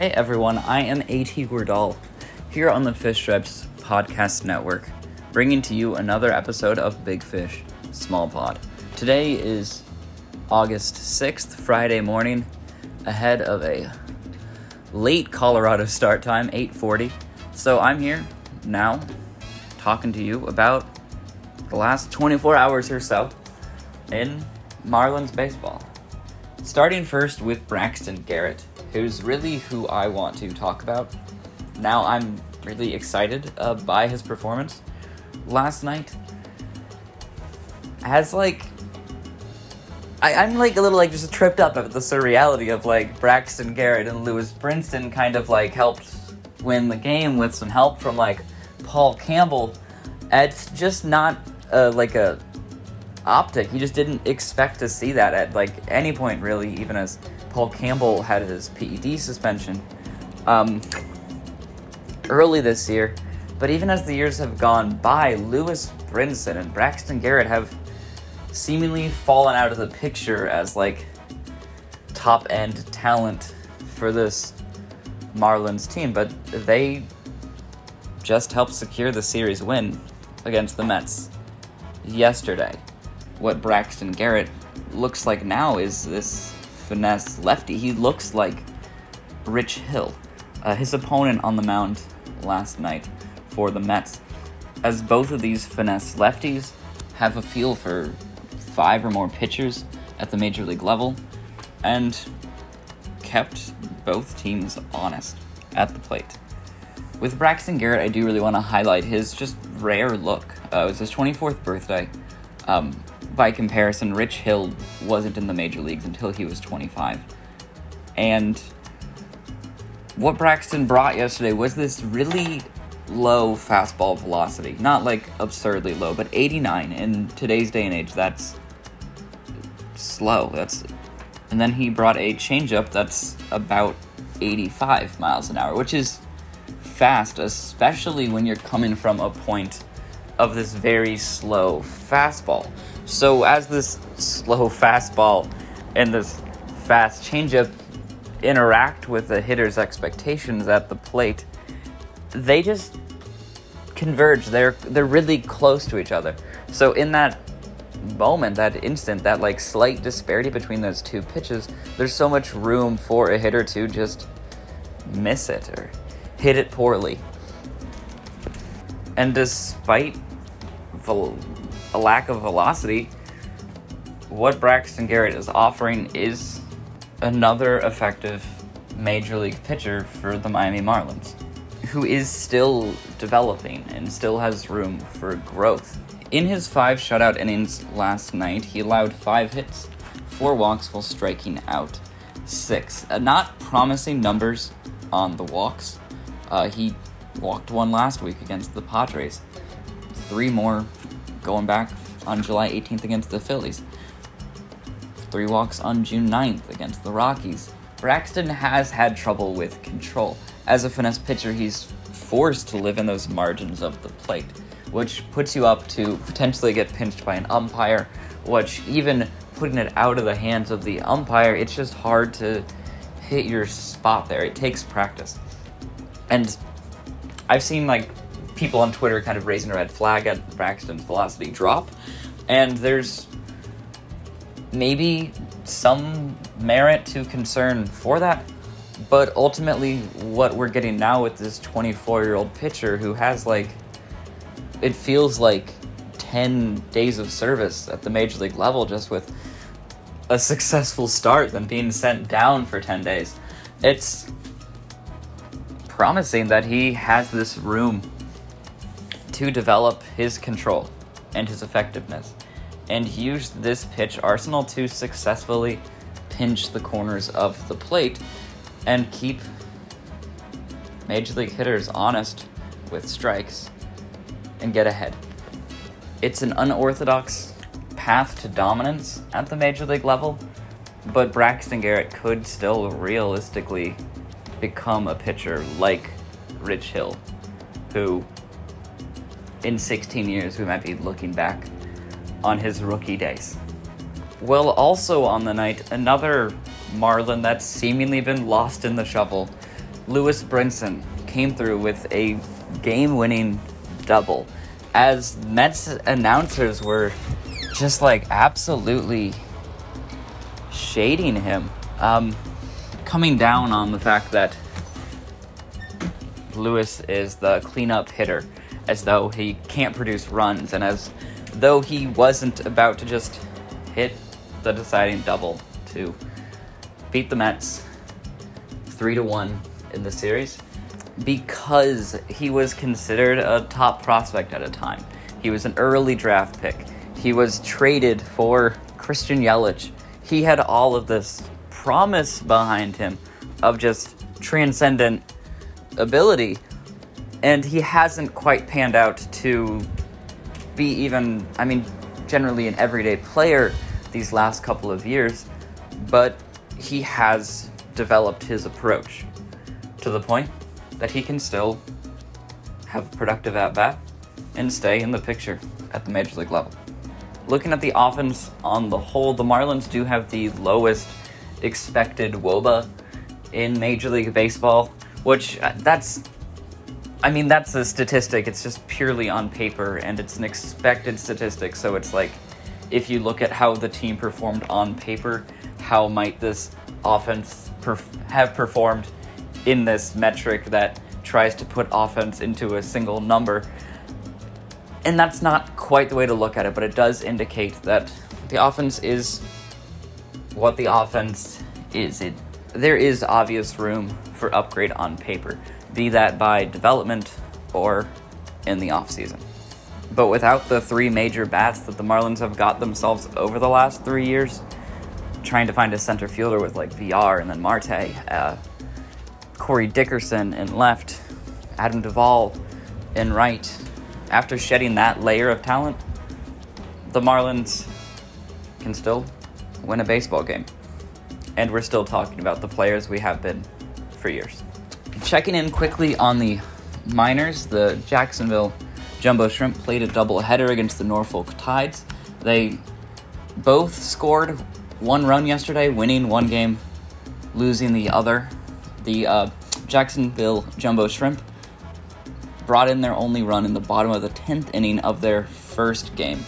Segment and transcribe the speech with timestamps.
[0.00, 1.46] Hey everyone, I am A.T.
[1.46, 1.96] Gordal
[2.50, 4.88] here on the Fish Stripes Podcast Network,
[5.32, 8.60] bringing to you another episode of Big Fish, Small Pod.
[8.94, 9.82] Today is
[10.52, 12.46] August 6th, Friday morning,
[13.06, 13.90] ahead of a
[14.92, 17.10] late Colorado start time, 8:40.
[17.50, 18.24] So I'm here
[18.64, 19.00] now
[19.78, 20.86] talking to you about
[21.70, 23.30] the last 24 hours or so
[24.12, 24.44] in
[24.86, 25.82] Marlins baseball.
[26.62, 31.14] Starting first with Braxton Garrett, who's really who I want to talk about.
[31.78, 34.82] Now I'm really excited uh, by his performance
[35.46, 36.14] last night.
[38.02, 38.64] Has like,
[40.22, 43.74] I, I'm like a little like just tripped up at the surreality of like Braxton
[43.74, 46.14] Garrett and Lewis Brinson kind of like helped
[46.62, 48.40] win the game with some help from like
[48.84, 49.74] Paul Campbell.
[50.32, 51.38] It's just not
[51.72, 52.38] uh, like a
[53.26, 53.72] optic.
[53.72, 57.18] You just didn't expect to see that at like any point really, even as
[57.50, 59.80] Paul Campbell had his PED suspension
[60.46, 60.80] um,
[62.28, 63.14] early this year.
[63.58, 67.74] But even as the years have gone by, Lewis Brinson and Braxton Garrett have
[68.52, 71.06] seemingly fallen out of the picture as like
[72.14, 73.54] top end talent
[73.94, 74.52] for this
[75.34, 77.02] Marlins team, but they
[78.22, 79.98] just helped secure the series win
[80.44, 81.30] against the Mets
[82.04, 82.72] yesterday.
[83.38, 84.50] What Braxton Garrett
[84.92, 86.54] looks like now is this
[86.88, 87.76] finesse lefty.
[87.76, 88.62] He looks like
[89.44, 90.14] Rich Hill,
[90.62, 92.02] uh, his opponent on the mound
[92.42, 93.08] last night
[93.48, 94.20] for the Mets.
[94.82, 96.72] As both of these finesse lefties
[97.14, 98.12] have a feel for
[98.58, 99.84] five or more pitchers
[100.18, 101.14] at the major league level
[101.84, 102.18] and
[103.22, 103.72] kept
[104.04, 105.36] both teams honest
[105.74, 106.38] at the plate.
[107.20, 110.54] With Braxton Garrett, I do really want to highlight his just rare look.
[110.72, 112.08] Uh, it was his 24th birthday.
[112.68, 112.92] Um,
[113.38, 117.18] by comparison, Rich Hill wasn't in the major leagues until he was 25.
[118.18, 118.60] And
[120.16, 122.60] what Braxton brought yesterday was this really
[123.08, 124.76] low fastball velocity.
[124.80, 128.58] Not like absurdly low, but 89 in today's day and age, that's
[129.94, 130.50] slow.
[130.52, 130.84] That's
[131.50, 133.96] and then he brought a changeup that's about
[134.40, 136.18] 85 miles an hour, which is
[136.80, 139.84] fast, especially when you're coming from a point
[140.38, 142.70] of this very slow fastball.
[143.08, 145.50] So as this slow fastball
[145.96, 146.42] and this
[146.84, 147.72] fast changeup
[148.42, 151.46] interact with the hitter's expectations at the plate,
[152.32, 152.98] they just
[153.94, 154.46] converge.
[154.46, 156.36] They're they're really close to each other.
[156.70, 157.38] So in that
[158.18, 162.98] moment, that instant, that like slight disparity between those two pitches, there's so much room
[162.98, 164.28] for a hitter to just
[165.14, 165.90] miss it or
[166.36, 167.18] hit it poorly.
[169.16, 170.14] And despite
[171.94, 173.08] a lack of velocity,
[174.28, 176.60] what Braxton Garrett is offering is
[177.22, 178.44] another effective
[178.96, 181.34] major league pitcher for the Miami Marlins,
[181.86, 185.98] who is still developing and still has room for growth.
[186.30, 189.88] In his five shutout innings last night, he allowed five hits,
[190.26, 191.98] four walks while striking out
[192.44, 193.06] six.
[193.08, 194.72] Uh, not promising numbers
[195.12, 195.98] on the walks.
[196.50, 196.94] Uh, he
[197.40, 199.40] walked one last week against the Padres.
[200.28, 200.84] Three more
[201.42, 201.90] going back
[202.26, 203.82] on July 18th against the Phillies.
[205.30, 207.72] Three walks on June 9th against the Rockies.
[207.98, 210.36] Braxton has had trouble with control.
[210.66, 214.44] As a finesse pitcher, he's forced to live in those margins of the plate,
[214.90, 218.08] which puts you up to potentially get pinched by an umpire,
[218.44, 222.64] which even putting it out of the hands of the umpire, it's just hard to
[223.22, 224.44] hit your spot there.
[224.44, 225.38] It takes practice.
[226.30, 226.56] And
[227.48, 228.10] I've seen like
[228.58, 231.88] people on Twitter kind of raising a red flag at Braxton's velocity drop,
[232.48, 233.26] and there's
[234.72, 235.32] maybe
[235.64, 238.44] some merit to concern for that.
[239.08, 243.68] But ultimately, what we're getting now with this 24 year old pitcher who has like,
[244.82, 245.72] it feels like
[246.18, 249.32] 10 days of service at the major league level just with
[250.30, 253.36] a successful start than being sent down for 10 days.
[253.82, 254.30] It's
[255.86, 258.02] promising that he has this room
[259.38, 260.90] to develop his control
[261.36, 262.34] and his effectiveness.
[262.90, 265.78] And used this pitch arsenal to successfully
[266.28, 268.18] pinch the corners of the plate
[268.84, 269.38] and keep
[271.06, 272.46] major league hitters honest
[272.90, 273.70] with strikes
[274.58, 275.14] and get ahead.
[276.20, 277.54] It's an unorthodox
[277.94, 280.36] path to dominance at the major league level,
[281.12, 283.94] but Braxton Garrett could still realistically
[284.60, 286.10] become a pitcher like
[286.58, 287.16] Rich Hill,
[287.92, 288.24] who
[289.64, 291.64] in 16 years we might be looking back
[292.44, 293.56] on his rookie days.
[294.40, 296.52] Well, also on the night, another
[296.94, 299.50] Marlin that's seemingly been lost in the shuffle,
[300.06, 302.38] Lewis Brinson, came through with a
[302.82, 303.60] game winning
[304.06, 304.46] double
[304.94, 307.12] as Mets announcers were
[307.74, 309.32] just like absolutely
[310.72, 311.70] shading him,
[312.00, 312.34] um,
[313.04, 314.56] coming down on the fact that
[316.54, 318.44] Lewis is the cleanup hitter,
[318.88, 321.10] as though he can't produce runs, and as
[321.54, 323.38] though he wasn't about to just
[323.94, 324.12] hit
[324.62, 326.14] the deciding double to
[327.10, 327.84] beat the Mets
[328.86, 329.60] three to one
[329.94, 330.58] in the series
[331.24, 335.04] because he was considered a top prospect at a time.
[335.42, 336.76] He was an early draft pick.
[337.16, 339.90] He was traded for Christian Yelich.
[340.22, 343.18] He had all of this promise behind him
[343.62, 345.22] of just transcendent
[345.96, 346.58] ability,
[347.42, 349.80] and he hasn't quite panned out to
[350.76, 351.84] be even, I mean,
[352.26, 353.72] generally an everyday player
[354.12, 355.46] these last couple of years,
[356.10, 356.36] but
[356.78, 359.24] he has developed his approach
[360.00, 360.48] to the point
[360.98, 361.80] that he can still
[362.86, 363.98] have productive at bat
[364.56, 365.58] and stay in the picture
[365.92, 366.72] at the major league level.
[367.46, 371.08] Looking at the offense on the whole, the Marlins do have the lowest
[371.62, 372.88] expected WOBA
[373.52, 374.92] in Major League Baseball,
[375.24, 376.22] which uh, that's
[377.28, 378.48] I mean that's a statistic.
[378.48, 382.30] It's just purely on paper and it's an expected statistic, so it's like
[382.90, 385.44] if you look at how the team performed on paper,
[385.78, 386.70] how might this
[387.04, 389.06] offense perf- have performed
[389.66, 393.62] in this metric that tries to put offense into a single number.
[395.04, 398.10] And that's not quite the way to look at it, but it does indicate that
[398.48, 399.40] the offense is
[400.54, 402.22] what the offense is.
[402.22, 402.32] It,
[402.72, 405.58] there is obvious room for upgrade on paper,
[405.98, 407.34] be that by development
[407.74, 408.08] or
[408.68, 409.40] in the offseason.
[410.14, 414.04] But without the three major bats that the Marlins have got themselves over the last
[414.04, 414.62] three years,
[415.42, 418.56] trying to find a center fielder with like VR and then Marte, uh,
[419.54, 421.20] Corey Dickerson in left,
[421.78, 422.54] Adam Duvall
[423.16, 423.68] in right.
[424.30, 425.96] After shedding that layer of talent,
[427.10, 427.88] the Marlins
[428.78, 429.24] can still
[429.82, 430.64] win a baseball game.
[431.56, 433.64] And we're still talking about the players we have been
[434.10, 434.62] for years.
[435.24, 436.60] Checking in quickly on the
[437.06, 438.72] Minors, the Jacksonville
[439.20, 442.04] Jumbo Shrimp played a doubleheader against the Norfolk Tides.
[442.40, 442.78] They
[443.58, 444.58] both scored
[445.00, 446.78] one run yesterday, winning one game,
[447.54, 448.48] losing the other.
[449.04, 449.50] The uh,
[449.86, 451.42] Jacksonville Jumbo Shrimp
[452.66, 456.14] brought in their only run in the bottom of the 10th inning of their first
[456.14, 456.44] game.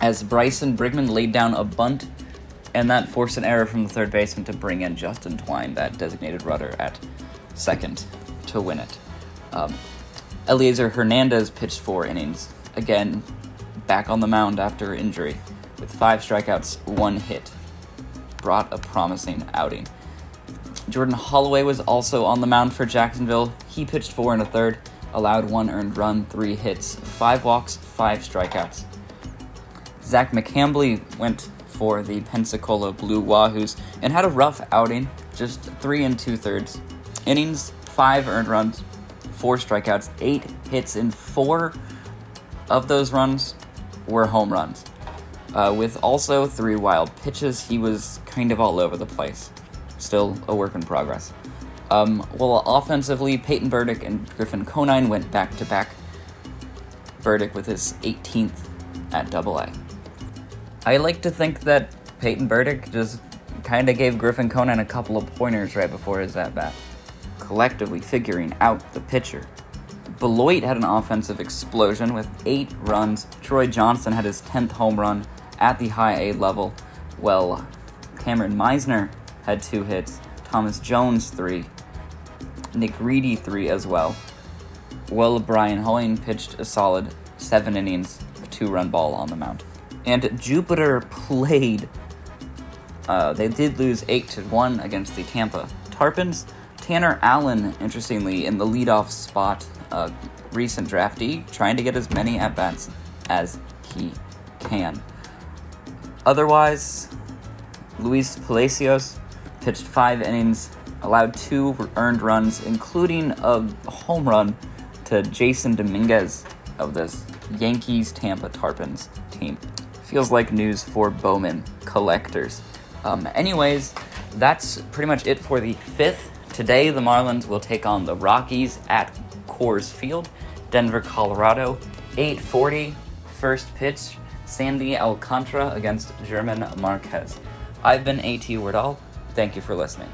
[0.00, 2.06] As Bryson Brigman laid down a bunt,
[2.74, 5.98] and that forced an error from the third baseman to bring in Justin Twine, that
[5.98, 6.98] designated rudder at
[7.54, 8.04] second
[8.48, 8.98] to win it.
[9.52, 9.74] Um,
[10.46, 13.22] Elieser Hernandez pitched four innings, again
[13.86, 15.36] back on the mound after injury,
[15.80, 17.50] with five strikeouts, one hit.
[18.38, 19.86] Brought a promising outing.
[20.88, 23.52] Jordan Holloway was also on the mound for Jacksonville.
[23.68, 24.78] He pitched four and a third,
[25.12, 28.84] allowed one earned run, three hits, five walks, five strikeouts.
[30.02, 36.04] Zach McCambley went for the Pensacola Blue Wahoos and had a rough outing, just three
[36.04, 36.80] and two thirds
[37.26, 38.82] innings, five earned runs,
[39.32, 41.72] four strikeouts, eight hits, and four
[42.70, 43.54] of those runs
[44.06, 44.84] were home runs.
[45.54, 49.50] Uh, with also three wild pitches, he was kind of all over the place
[50.04, 51.32] still a work in progress.
[51.90, 55.90] Um, well, offensively, Peyton Burdick and Griffin Conine went back to back.
[57.22, 58.68] Burdick with his 18th
[59.12, 59.72] at Double A.
[60.86, 63.20] I like to think that Peyton Burdick just
[63.62, 66.74] kind of gave Griffin Conine a couple of pointers right before his at bat,
[67.54, 69.46] collectively figuring out the pitcher.
[70.18, 73.28] Beloit had an offensive explosion with eight runs.
[73.42, 75.24] Troy Johnson had his 10th home run
[75.60, 76.74] at the high A level.
[77.20, 77.64] Well,
[78.16, 79.08] Kameron Misner
[79.44, 80.18] had two hits.
[80.42, 81.64] Thomas Jones, three.
[82.74, 84.16] Nick Reedy, three as well.
[85.12, 89.62] Will Bryan Hoeing pitched a solid seven innings, a two run ball on the mound.
[90.06, 91.88] And Jupiter played.
[93.06, 96.46] Uh, they did lose 8 to 1 against the Tampa Tarpons.
[96.84, 100.10] Tanner Allen, interestingly, in the leadoff spot, uh,
[100.52, 102.90] recent draftee, trying to get as many at bats
[103.30, 103.58] as
[103.94, 104.12] he
[104.60, 105.02] can.
[106.26, 107.08] Otherwise,
[107.98, 109.18] Luis Palacios
[109.62, 110.68] pitched five innings,
[111.00, 114.54] allowed two earned runs, including a home run
[115.06, 116.44] to Jasson Dominguez
[116.78, 117.24] of this
[117.58, 119.56] Yankees Tampa Tarpons team.
[120.02, 122.60] Feels like news for Bowman collectors.
[123.04, 123.94] Um, anyways,
[124.34, 126.30] that's pretty much it for the fifth.
[126.54, 129.12] Today, the Marlins will take on the Rockies at
[129.48, 130.28] Coors Field,
[130.70, 131.76] Denver, Colorado.
[132.16, 132.94] 8:40
[133.40, 134.16] first pitch.
[134.46, 137.40] Sandy Alcantara against German Marquez.
[137.82, 138.98] I've been AT Wordall.
[139.30, 140.10] Thank you for listening.